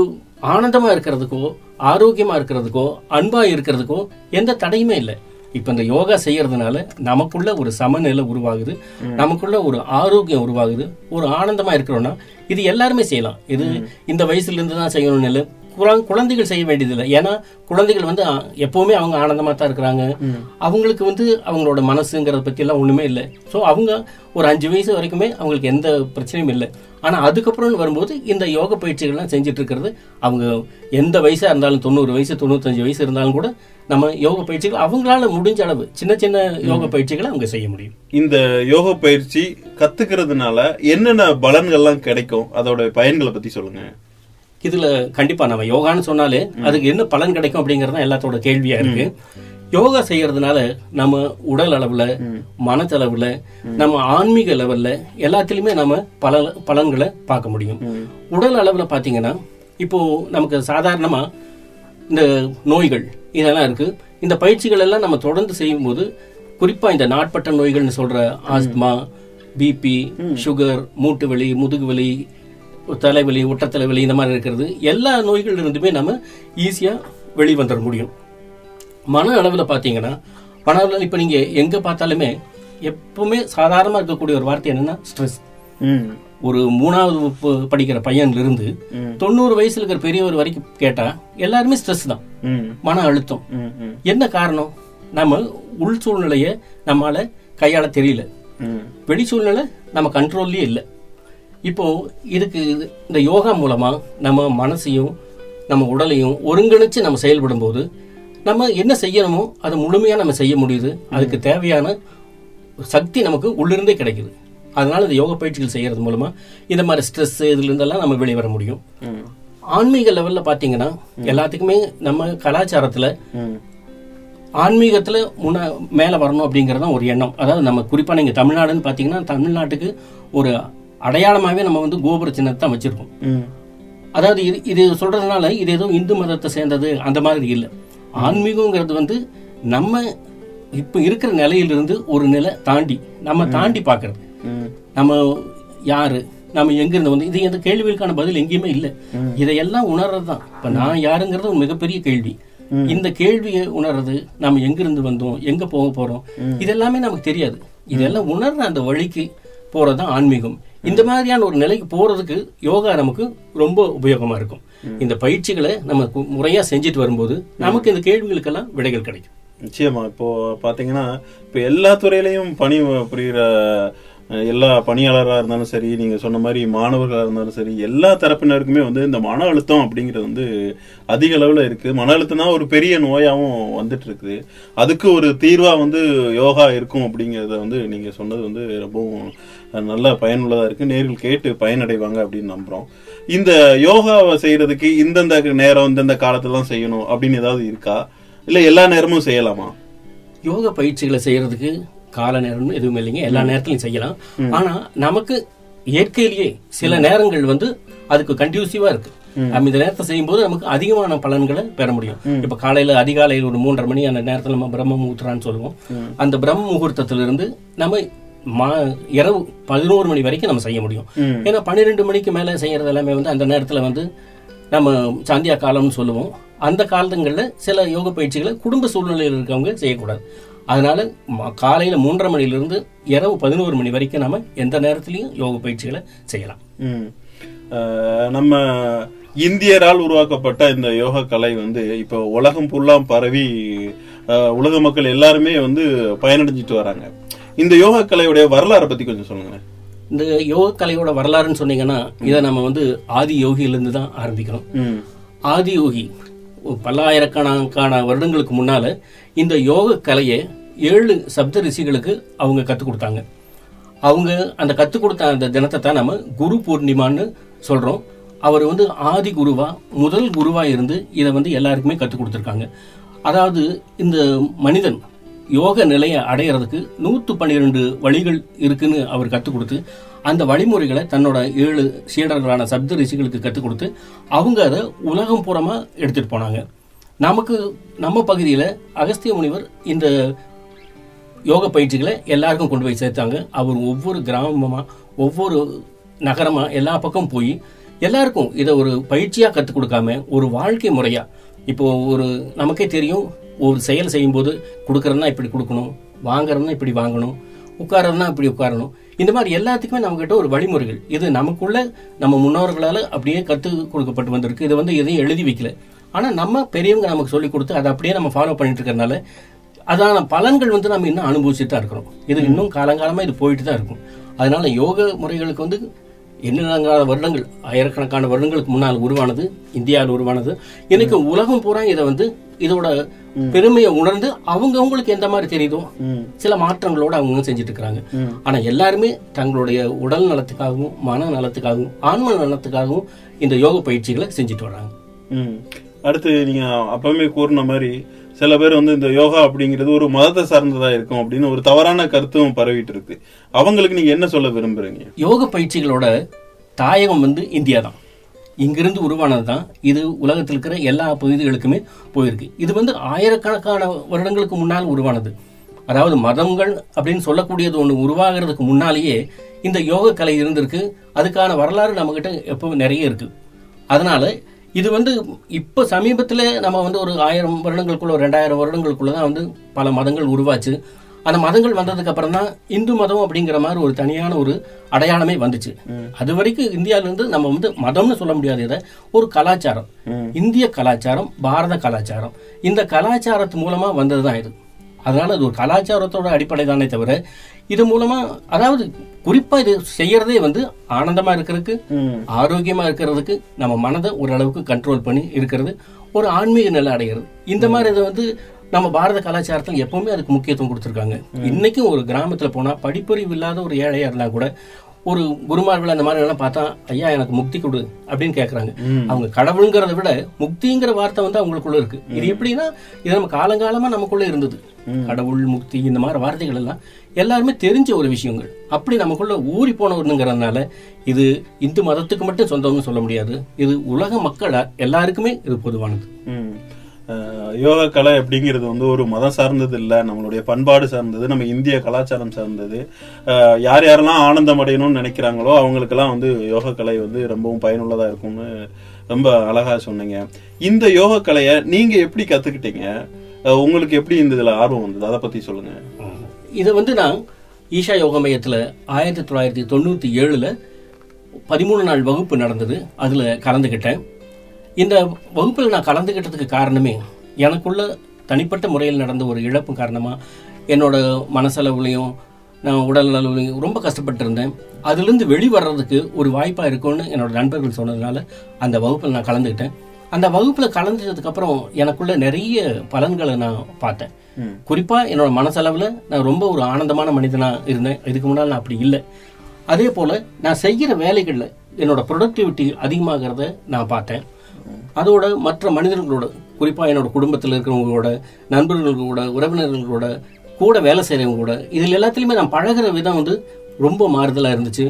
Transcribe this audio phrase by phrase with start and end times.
[0.54, 1.42] ஆனந்தமா இருக்கிறதுக்கோ
[1.92, 2.86] ஆரோக்கியமா இருக்கிறதுக்கோ
[3.18, 4.00] அன்பா இருக்கிறதுக்கோ
[4.38, 5.16] எந்த தடையுமே இல்லை.
[5.58, 6.76] இப்ப இந்த யோகா செய்யறதுனால
[7.08, 8.72] நமக்குள்ள ஒரு சமநிலை உருவாகுது.
[9.20, 10.84] நமக்குள்ள ஒரு ஆரோக்கியம் உருவாகுது.
[11.16, 12.12] ஒரு ஆனந்தமா இருக்கிறோம்னா
[12.52, 13.38] இது எல்லாருமே செய்யலாம்.
[13.54, 13.66] இது
[14.12, 15.44] இந்த வயசுல இருந்து தான் செய்யணும்னு
[15.78, 17.06] குழந்தைகள் செய்ய வேண்டியதில்லை.
[17.18, 17.32] ஏன்னா
[17.70, 18.24] குழந்தைகள் வந்து
[18.66, 20.04] எப்பவுமே அவங்க ஆனந்தமா தான் இருக்கிறாங்க
[20.66, 23.24] அவங்களுக்கு வந்து அவங்களோட மனசுங்கிறத பத்தி எல்லாம் ஒண்ணுமே இல்லை.
[23.52, 23.90] ஸோ அவங்க
[24.38, 26.68] ஒரு அஞ்சு வயசு வரைக்குமே அவங்களுக்கு எந்த பிரச்சனையும் இல்லை.
[27.06, 29.88] ஆனா அதுக்கப்புறம் வரும்போது இந்த யோக பயிற்சிகள்லாம் செஞ்சுட்டு இருக்கிறது
[30.26, 30.44] அவங்க
[31.00, 33.48] எந்த வயசா இருந்தாலும் தொண்ணூறு வயசு தொண்ணூத்தஞ்சு வயசு இருந்தாலும் கூட
[33.92, 37.94] நம்ம யோக பயிற்சிகள் அவங்களால முடிஞ்ச அளவு சின்ன சின்ன யோக பயிற்சிகளை அவங்க செய்ய முடியும்.
[38.20, 38.36] இந்த
[38.72, 39.42] யோக பயிற்சி
[39.80, 40.58] கத்துக்கிறதுனால
[40.94, 42.48] என்னென்ன பலன்கள்லாம் கிடைக்கும்?
[42.60, 43.82] அதோட பயன்களை பத்தி சொல்லுங்க.
[44.64, 49.04] இதுல கண்டிப்பா நம்ம யோகான்னு சொன்னாலே அதுக்கு என்ன பலன் கிடைக்கும் அப்படிங்கறது தான் எல்லாத்தோட கேள்வியா இருக்கு.
[49.74, 50.58] யோகா செய்யறதுனால
[50.92, 51.14] நம்ம
[51.52, 52.02] உடல் அளவுல
[52.68, 53.26] மனத்தளவுல
[53.80, 54.88] நம்ம ஆன்மீக லெவல்ல
[55.26, 55.94] எல்லாத்திலுமே நம்ம
[56.24, 56.34] பல
[56.68, 57.80] பலன்களை பார்க்க முடியும்.
[58.36, 59.32] உடல் அளவுல பாத்தீங்கன்னா
[59.84, 59.98] இப்போ
[60.30, 61.22] நமக்கு சாதாரணமா
[62.10, 62.22] இந்த
[62.72, 63.04] நோய்கள்
[63.38, 63.86] இதெல்லாம் இருக்கு.
[64.24, 66.02] இந்த பயிற்சிகள் எல்லாம் நம்ம தொடர்ந்து செய்யும்போது
[66.60, 68.18] குறிப்பா இந்த நாட்பட்ட நோய்கள்னு சொல்ற
[68.54, 68.90] ஆஸ்துமா
[69.60, 69.96] பிபி
[70.44, 72.08] சுகர் மூட்டு வலி முதுகு வலி
[73.04, 76.16] தலைவலி ஒட்டத்தலைவலி இந்த மாதிரி இருக்கிறது எல்லா நோய்கள் இருந்துமே நம்ம
[76.66, 76.92] ஈஸியா
[77.38, 78.10] வெளி வந்துட முடியும்.
[79.14, 80.12] மன அளவில் பார்த்தீங்கன்னா
[80.66, 82.28] மன அளவில் இப்போ நீங்கள் எங்கே பார்த்தாலுமே
[82.90, 85.38] எப்பவுமே சாதாரணமாக இருக்கக்கூடிய ஒரு வார்த்தை என்னன்னா ஸ்ட்ரெஸ்
[86.48, 87.18] ஒரு மூணாவது
[87.72, 88.66] படிக்கிற பையன்ல இருந்து
[89.22, 91.06] தொண்ணூறு வயசுல இருக்கிற பெரியவர் வரைக்கும் கேட்டா
[91.44, 92.22] எல்லாருமே ஸ்ட்ரெஸ் தான்.
[92.86, 93.42] மன அழுத்தம்.
[94.12, 94.72] என்ன காரணம்?
[95.18, 95.38] நம்ம
[95.84, 96.50] உள் சூழ்நிலையை
[96.88, 97.16] நம்மால
[97.60, 98.22] கையாள தெரியல.
[99.10, 99.64] வெளி சூழ்நிலை
[99.96, 100.82] நம்ம கண்ட்ரோல்லயே இல்லை.
[101.64, 101.84] இப்போ
[102.24, 105.12] இதுக்கு இது- இந்த யோகா மூலமா நம்ம மனசையும்
[105.68, 107.90] நம்ம உடலையும் ஒருங்கிணைச்சு நம்ம செயல்படும் போது
[108.44, 110.98] நம்ம என்ன செய்யணுமோ அதை முழுமையா நம்ம செய்ய முடியுது.
[111.10, 111.96] அதுக்கு தேவையான
[112.80, 114.30] சக்தி நமக்கு உள்ளிருந்தே கிடைக்குது.
[114.74, 116.32] அதனால இந்த யோக பயிற்சிகள் செய்யறது மூலமா
[116.66, 118.80] இந்த மாதிரி ஸ்ட்ரெஸ் இதுல இருந்தெல்லாம் நம்ம வெளியே வர முடியும்.
[119.60, 120.88] ஆன்மீக லெவல்ல பாத்தீங்கன்னா
[121.22, 123.18] எல்லாத்துக்குமே நம்ம கலாச்சாரத்துல
[124.54, 125.58] ஆன்மீகத்துல முன்ன
[125.90, 127.34] மேல வரணும் அப்படிங்கறது ஒரு எண்ணம்.
[127.36, 129.94] அதாவது நம்ம குறிப்பா நீங்க தமிழ்நாடுன்னு பாத்தீங்கன்னா தமிழ்நாட்டுக்கு
[130.32, 130.60] ஒரு
[131.08, 133.10] அடையாளமாவே நம்ம வந்து கோபுர சின்னத்தை வச்சிருக்கோம்.
[134.18, 137.68] அதாவது இது இது சொல்றதுனால இது ஏதோ இந்து மதத்தை சேர்ந்தது அந்த மாதிரி இல்லை.
[138.26, 139.16] ஆன்மீகங்கிறது வந்து
[139.74, 140.02] நம்ம
[140.82, 142.96] இப்ப இருக்கிற நிலையிலிருந்து ஒரு நிலை தாண்டி
[143.28, 144.22] நம்ம தாண்டி பார்க்கிறது
[144.98, 145.18] நம்ம
[145.92, 146.20] யாரு?
[146.56, 148.90] நம்ம எங்க இருந்து வந்து இது எந்த கேள்விகளுக்கான பதில் எங்கேயுமே இல்லை.
[149.42, 152.32] இதையெல்லாம் உணர்றது தான் இப்ப நான் யாருங்கிறது ஒரு மிகப்பெரிய கேள்வி.
[152.94, 156.22] இந்த கேள்வியை உணர்றது நம்ம எங்க இருந்து வந்தோம் எங்க போக போறோம்
[156.64, 157.58] இதெல்லாமே நமக்கு தெரியாது.
[157.94, 159.24] இதெல்லாம் உணர்ற அந்த வழிக்கு
[159.74, 160.56] போறதுதான் ஆன்மீகம்.
[160.84, 164.60] இந்த மாதிரியான ஒரு நிலைக்கு போறதுக்கு யோகா நமக்கு ரொம்ப உபயோகமா இருக்கும்.
[164.98, 169.32] இந்த பயிற்சிகளை நம்ம கு- முறையா செஞ்சுட்டு வரும்போது நமக்கு இந்த கேள்விகளுக்கெல்லாம் விடைகள் கிடைக்கும்.
[169.64, 170.04] நிச்சயமா.
[170.04, 173.38] இப்போ பாத்தீங்கன்னா இப்போ எல்லா துறையிலையும் பணி புரிகிற
[174.30, 179.44] எல்லா பணியாளராக இருந்தாலும் சரி நீங்கள் சொன்ன மாதிரி மாணவர்களாக இருந்தாலும் சரி எல்லா தரப்பினருக்குமே வந்து இந்த மன
[179.44, 180.44] அழுத்தம் அப்படிங்கிறது வந்து
[181.06, 184.36] அதிக அளவில் இருக்குது மன அழுத்தம் தான் ஒரு பெரிய நோயாகவும் வந்துட்டு இருக்குது
[184.76, 186.00] அதுக்கு ஒரு தீர்வாக வந்து
[186.34, 189.28] யோகா இருக்கும் அப்படிங்கிறத வந்து நீங்கள் சொன்னது வந்து ரொம்பவும்
[189.88, 192.86] நல்ல பயனுள்ளதாக இருக்குது நேரில் கேட்டு பயனடைவாங்க அப்படின்னு நம்புகிறோம்
[193.28, 198.08] இந்த யோகாவை செய்கிறதுக்கு இந்தந்த நேரம் இந்தந்த காலத்துலாம் செய்யணும் அப்படின்னு ஏதாவது இருக்கா?
[198.48, 199.68] இல்லை எல்லா நேரமும் செய்யலாமா?
[200.42, 201.70] யோகா பயிற்சிகளை செய்கிறதுக்கு
[202.14, 203.12] கால நேரம் எதுவுமே இல்லைங்க.
[203.12, 204.16] எல்லா நேரத்திலையும் செய்யலாம்.
[204.50, 205.46] ஆனா நமக்கு
[205.84, 207.78] இயற்கையிலேயே சில நேரங்கள் வந்து
[208.08, 209.10] அதுக்கு கண்டியூசிவா இருக்கு.
[209.48, 212.16] நம்ம இந்த நேரத்தை செய்யும்போது நமக்கு அதிகமான பலன்களை பெற முடியும்.
[212.42, 215.74] இப்ப காலையில அதிகாலையில் ஒரு மூன்றரை மணி அந்த நேரத்துல நம்ம பிரம்ம முகூர்த்தம்னு சொல்லுவோம்.
[216.16, 217.98] அந்த பிரம்ம முகூர்த்தத்திலிருந்து நம்ம
[218.58, 221.04] மா- இரவு பதினோரு மணி வரைக்கும் நம்ம செய்ய முடியும்.
[221.44, 224.12] ஏன்னா பன்னிரெண்டு மணிக்கு மேல செய்யறது எல்லாமே வந்து அந்த நேரத்துல வந்து
[224.70, 224.92] நம்ம
[225.26, 226.32] சாந்தியா காலம்னு சொல்லுவோம்.
[226.58, 230.32] அந்த காலங்களில் சில யோக பயிற்சிகளை குடும்ப சூழ்நிலையில் இருக்கவங்க செய்யக்கூடாது.
[230.66, 230.98] அதனால
[231.62, 236.60] காலையில மூன்றரை மணிலிருந்து இரவு பதினோரு மணி வரைக்கும் நம்ம எந்த நேரத்திலையும் யோக பயிற்சிகளை செய்யலாம்.
[238.30, 238.52] நம்ம
[239.40, 243.44] இந்தியரால் உருவாக்கப்பட்ட இந்த யோக கலை வந்து இப்போ உலகம் ஃபுல்லாம் பரவி
[244.58, 245.84] உலக மக்கள் எல்லாருமே வந்து
[246.22, 247.04] பயனடைஞ்சிட்டு வராங்க.
[247.56, 249.58] இந்த யோக கலையுடைய வரலாறை பத்தி கொஞ்சம் சொல்லுங்க
[250.10, 252.82] இந்த யோக கலையோட வரலாறுன்னு சொன்னீங்கன்னா இதை நம்ம வந்து
[253.18, 254.98] ஆதி யோகியிலிருந்து தான் ஆரம்பிக்கணும் ம்.
[255.52, 256.04] ஆதி யோகி
[256.84, 258.84] பல்லாயிரக்கணக்கான வருடங்களுக்கு முன்னால
[259.42, 260.38] இந்த யோக கலையை
[260.90, 262.12] ஏழு சப்த ரிஷிகளுக்கு
[262.42, 263.20] அவங்க கற்றுக் கொடுத்தாங்க.
[264.08, 264.30] அவங்க
[264.62, 267.24] அந்த கற்றுக் கொடுத்த அந்த தினத்தை தான் நம்ம குரு பூர்ணிமான்னு
[267.68, 268.00] சொல்றோம்.
[268.48, 269.66] அவர் வந்து ஆதி குருவா
[270.02, 272.66] முதல் குருவா இருந்து இதை வந்து எல்லாருக்குமே கற்றுக் கொடுத்துருக்காங்க.
[273.28, 273.62] அதாவது
[274.04, 274.16] இந்த
[274.66, 274.98] மனிதன்
[275.58, 279.78] யோக நிலையை அடையிறதுக்கு நூற்று பன்னிரெண்டு வழிகள் இருக்குன்னு அவர் கற்றுக் கொடுத்து
[280.30, 283.86] அந்த வழிமுறைகளை தன்னோட ஏழு சீடர்களான சப்த ரிஷிகளுக்கு கற்றுக் கொடுத்து
[284.38, 286.60] அவங்க அதை உலகம் பூரமாக எடுத்துட்டு போனாங்க.
[287.22, 287.56] நமக்கு
[288.04, 288.64] நம்ம பகுதியில்
[289.02, 290.06] அகஸ்திய முனிவர் இந்த
[291.50, 293.36] யோக பயிற்சிகளை எல்லாருக்கும் கொண்டு போய் சேர்த்தாங்க.
[293.60, 294.84] அவர் ஒவ்வொரு கிராமமாக
[295.16, 295.58] ஒவ்வொரு
[296.28, 297.52] நகரமாக எல்லா பக்கம் போய்
[298.06, 301.30] எல்லாருக்கும் இதை ஒரு பயிற்சியாக கற்றுக் கொடுக்காம ஒரு வாழ்க்கை முறையாக
[301.72, 302.26] இப்போ ஒரு
[302.62, 303.24] நமக்கே தெரியும்
[303.58, 304.52] ஒரு செயல் செய்யும்போது
[304.88, 305.90] கொடுக்கறதுனா இப்படி கொடுக்கணும்
[306.30, 307.34] வாங்குறதுனா இப்படி வாங்கணும்
[307.82, 308.92] உட்காரன்னா இப்படி உட்காரணும்.
[309.16, 311.00] இந்த மாதிரி எல்லாத்துக்குமே நம்மக்கிட்ட ஒரு வழிமுறைகள்.
[311.08, 311.78] இது நமக்குள்ள
[312.18, 314.66] நம்ம முன்னோர்களால் அப்படியே கற்றுக் கொடுக்கப்பட்டு வந்திருக்கு.
[314.68, 315.70] இதை வந்து எதையும் எழுதி வைக்கல.
[316.14, 319.14] ஆனா நம்ம பெரியவங்க நமக்கு சொல்லி கொடுத்து அதை அப்படியே நம்ம ஃபாலோ பண்ணிட்டு இருக்கறனால
[319.86, 322.06] அதான பலன்கள் வந்து நம்ம இன்னும் அனுபவிச்சுட்டு தான் இருக்கிறோம்.
[322.30, 323.98] இது இன்னும் காலங்காலமா இது போயிட்டு தான் இருக்கும்.
[324.38, 325.78] அதனால யோக முறைகளுக்கு வந்து
[326.40, 329.44] எண்ணிலங்காத வருடங்கள் ஆயிரக்கணக்கான வருடங்களுக்கு முன்னால் உருவானது
[329.78, 330.52] இந்தியாவில் உருவானது.
[330.90, 332.24] இன்னைக்கு உலகம் பூரா இதை வந்து
[332.60, 332.86] இதோட
[333.52, 335.80] பெருமையை உணர்ந்து அவங்கவங்களுக்கு எந்த மாதிரி தெரியுதோ
[336.42, 338.00] சில மாற்றங்களோட அவங்க செஞ்சுட்டு இருக்கிறாங்க
[338.46, 343.06] ஆனா எல்லாருமே தங்களுடைய உடல் நலத்துக்காகவும் மன நலத்துக்காகவும் ஆன்ம நலத்துக்காகவும்
[343.40, 344.90] இந்த யோக பயிற்சிகளை செஞ்சுட்டு வராங்க
[345.36, 345.56] ம்.
[346.08, 347.90] அடுத்து நீங்கள் அப்பவுமே கூறின மாதிரி
[348.40, 352.92] சில பேர் வந்து இந்த யோகா அப்படிங்கிறது ஒரு மதத்தை சார்ந்ததா இருக்கும் அப்படின்னு ஒரு தவறான கருத்தும் பரவிட்டு
[352.94, 353.14] இருக்கு
[353.54, 355.02] அவங்களுக்கு நீங்க என்ன சொல்ல விரும்புறீங்க?
[355.24, 356.06] யோக பயிற்சிகளோட
[356.78, 357.98] தாயகம் வந்து இந்தியா தான்
[358.64, 361.78] இங்கிருந்து உருவானது தான் இது உலகத்தில் இருக்கிற எல்லா பகுதிகளுக்குமே
[362.14, 362.46] போயிருக்கு.
[362.64, 365.30] இது வந்து ஆயிரக்கணக்கான வருடங்களுக்கு முன்னால் உருவானது.
[365.90, 369.16] அதாவது மதங்கள் அப்படின்னு சொல்லக்கூடியது ஒன்று உருவாகிறதுக்கு முன்னாலேயே
[369.68, 370.82] இந்த யோக கலை இருந்திருக்கு.
[371.18, 373.28] அதுக்கான வரலாறு நம்மகிட்ட எப்பவும் நிறைய இருக்கு.
[373.94, 374.24] அதனால
[374.80, 375.12] இது வந்து
[375.58, 379.42] இப்போ சமீபத்தில் நம்ம வந்து ஒரு ஆயிரம் வருடங்களுக்குள்ள ஒரு ரெண்டாயிரம் வருடங்களுக்குள்ள தான் வந்து
[379.76, 380.72] பல மதங்கள் உருவாச்சு.
[381.28, 384.54] அந்த மதங்கள் வந்ததுக்கு அப்புறம் தான் இந்து மதம் அப்படிங்கிற மாதிரி ஒரு தனியான ஒரு
[384.94, 385.70] அடையாளமே வந்துச்சு.
[386.20, 388.78] அது வரைக்கும் இந்தியால இருந்து நம்ம வந்து மதம்னு சொல்ல முடியாது இதை.
[389.16, 389.88] ஒரு கலாச்சாரம்.
[390.40, 392.34] இந்திய கலாச்சாரம் பாரத கலாச்சாரம்.
[392.70, 394.52] இந்த கலாச்சாரத்து மூலமா வந்ததுதான் இது.
[395.04, 397.12] அதனால அது ஒரு கலாச்சாரத்தோட அடிப்படை தானே தவிர
[397.74, 398.18] இது மூலமா
[398.56, 398.84] அதாவது
[399.26, 400.62] குறிப்பா இது செய்யறதே வந்து
[400.98, 401.74] ஆனந்தமா இருக்கிறதுக்கு
[402.40, 405.72] ஆரோக்கியமா இருக்கிறதுக்கு நம்ம மனதை ஓரளவுக்கு கண்ட்ரோல் பண்ணி இருக்கிறது
[406.18, 407.24] ஒரு ஆன்மீக நிலை அடைகிறது.
[407.54, 408.24] இந்த மாதிரி இதை வந்து
[408.74, 411.16] நம்ம பாரத கலாச்சாரத்தில் எப்பவுமே அதுக்கு முக்கியத்துவம் கொடுத்துருக்காங்க.
[411.50, 414.46] இன்னைக்கும் ஒரு கிராமத்துல போனா படிப்பறிவு இல்லாத ஒரு ஏழையா இருந்தா கூட
[415.10, 417.80] ஒரு குருமார்கள் அந்த மாதிரி எல்லாம் பார்த்தா ஐயா எனக்கு முக்தி கொடு
[418.10, 418.72] அப்படின்னு கேக்குறாங்க.
[419.10, 420.10] அவங்க கடவுளுங்கிறத விட
[420.42, 421.98] முக்திங்கிற வார்த்தை வந்து அவங்களுக்குள்ள இருக்கு.
[422.16, 422.66] இது எப்படின்னா
[423.04, 424.58] இது நம்ம காலங்காலமா நமக்குள்ள இருந்தது.
[425.08, 426.80] கடவுள் முக்தி இந்த மாதிரி வார்த்தைகள் எல்லாம்
[427.22, 428.50] எல்லாருமே தெரிஞ்ச ஒரு விஷயங்கள்.
[428.76, 430.58] அப்படி நமக்குள்ள ஊறி போனவருங்கிறதுனால
[431.12, 431.26] இது
[431.66, 433.34] இந்து மதத்துக்கு மட்டும் சொந்தம்னு சொல்ல முடியாது.
[433.64, 434.56] இது உலக மக்கள்
[434.86, 436.06] எல்லாருக்குமே இது பொதுவானது.
[437.62, 442.78] யோகா கலை அப்படிங்கிறது வந்து ஒரு மதம் சார்ந்தது இல்லை நம்மளுடைய பண்பாடு சார்ந்தது நம்ம இந்திய கலாச்சாரம் சார்ந்தது.
[443.66, 448.48] யார் யாரெல்லாம் ஆனந்தம் அடையணும்னு நினைக்கிறாங்களோ அவங்களுக்கெல்லாம் வந்து யோகா கலை வந்து ரொம்பவும் பயனுள்ளதாக இருக்கும்னு
[449.12, 450.18] ரொம்ப அழகாக சொன்னீங்க.
[450.68, 452.84] இந்த யோகா கலையை நீங்கள் எப்படி கற்றுக்கிட்டீங்க
[453.64, 455.08] உங்களுக்கு எப்படி இந்த இதில் ஆர்வம் வந்தது?
[455.10, 455.82] அதை பற்றி சொல்லுங்கள்
[456.60, 457.18] இதை வந்து நான்
[457.78, 458.60] ஈஷா யோக மையத்தில்
[458.96, 460.48] ஆயிரத்தி தொள்ளாயிரத்தி தொண்ணூற்றி ஏழில்
[461.50, 462.76] பதிமூணு நாள் வகுப்பு நடந்தது.
[463.04, 464.00] அதில் கலந்துக்கிட்டேன்
[464.82, 464.94] இந்த
[465.36, 466.94] வகுப்பில் நான் கலந்துக்கிட்டதுக்கு காரணமே
[467.36, 470.18] எனக்குள்ள தனிப்பட்ட முறையில் நடந்த ஒரு இழப்பு காரணமாக
[470.68, 470.96] என்னோட
[471.34, 472.14] மனசளவுலையும்
[472.62, 478.24] நான் உடல் அளவுலையும் ரொம்ப கஷ்டப்பட்டு இருந்தேன் அதுலேருந்து வெளிவர்றதுக்கு ஒரு வாய்ப்பாக இருக்கும்னு என்னோட நண்பர்கள் சொன்னதுனால
[478.58, 479.74] அந்த வகுப்பில் நான் கலந்துக்கிட்டேன்
[480.10, 484.10] அந்த வகுப்பில் கலந்ததுக்கு அப்புறம் எனக்குள்ள நிறைய பலன்களை நான் பார்த்தேன்.
[484.68, 488.00] குறிப்பா என்னோட மனசளவில் நான் ரொம்ப ஒரு ஆனந்தமான மனிதனா இருந்தேன்.
[488.04, 489.04] இதுக்கு முன்னால் நான் அப்படி இல்லை.
[489.66, 494.24] அதே போல நான் செய்கிற வேலைகளில் என்னோட ப்ரொடக்டிவிட்டி அதிகமாகிறத நான் பார்த்தேன்.
[495.00, 496.26] அதோட மற்ற மனிதர்களோட
[496.60, 498.08] குறிப்பாக என்னோட குடும்பத்தில் இருக்கிறவங்களோட
[499.10, 500.06] கூட உறவினர்களோட
[500.60, 503.34] கூட வேலை செய்கிறவங்க கூட இதில் எல்லாத்துலேயுமே நான் பழகுற விதம் வந்து
[503.86, 504.86] ரொம்ப மாறுதலாக இருந்துச்சு.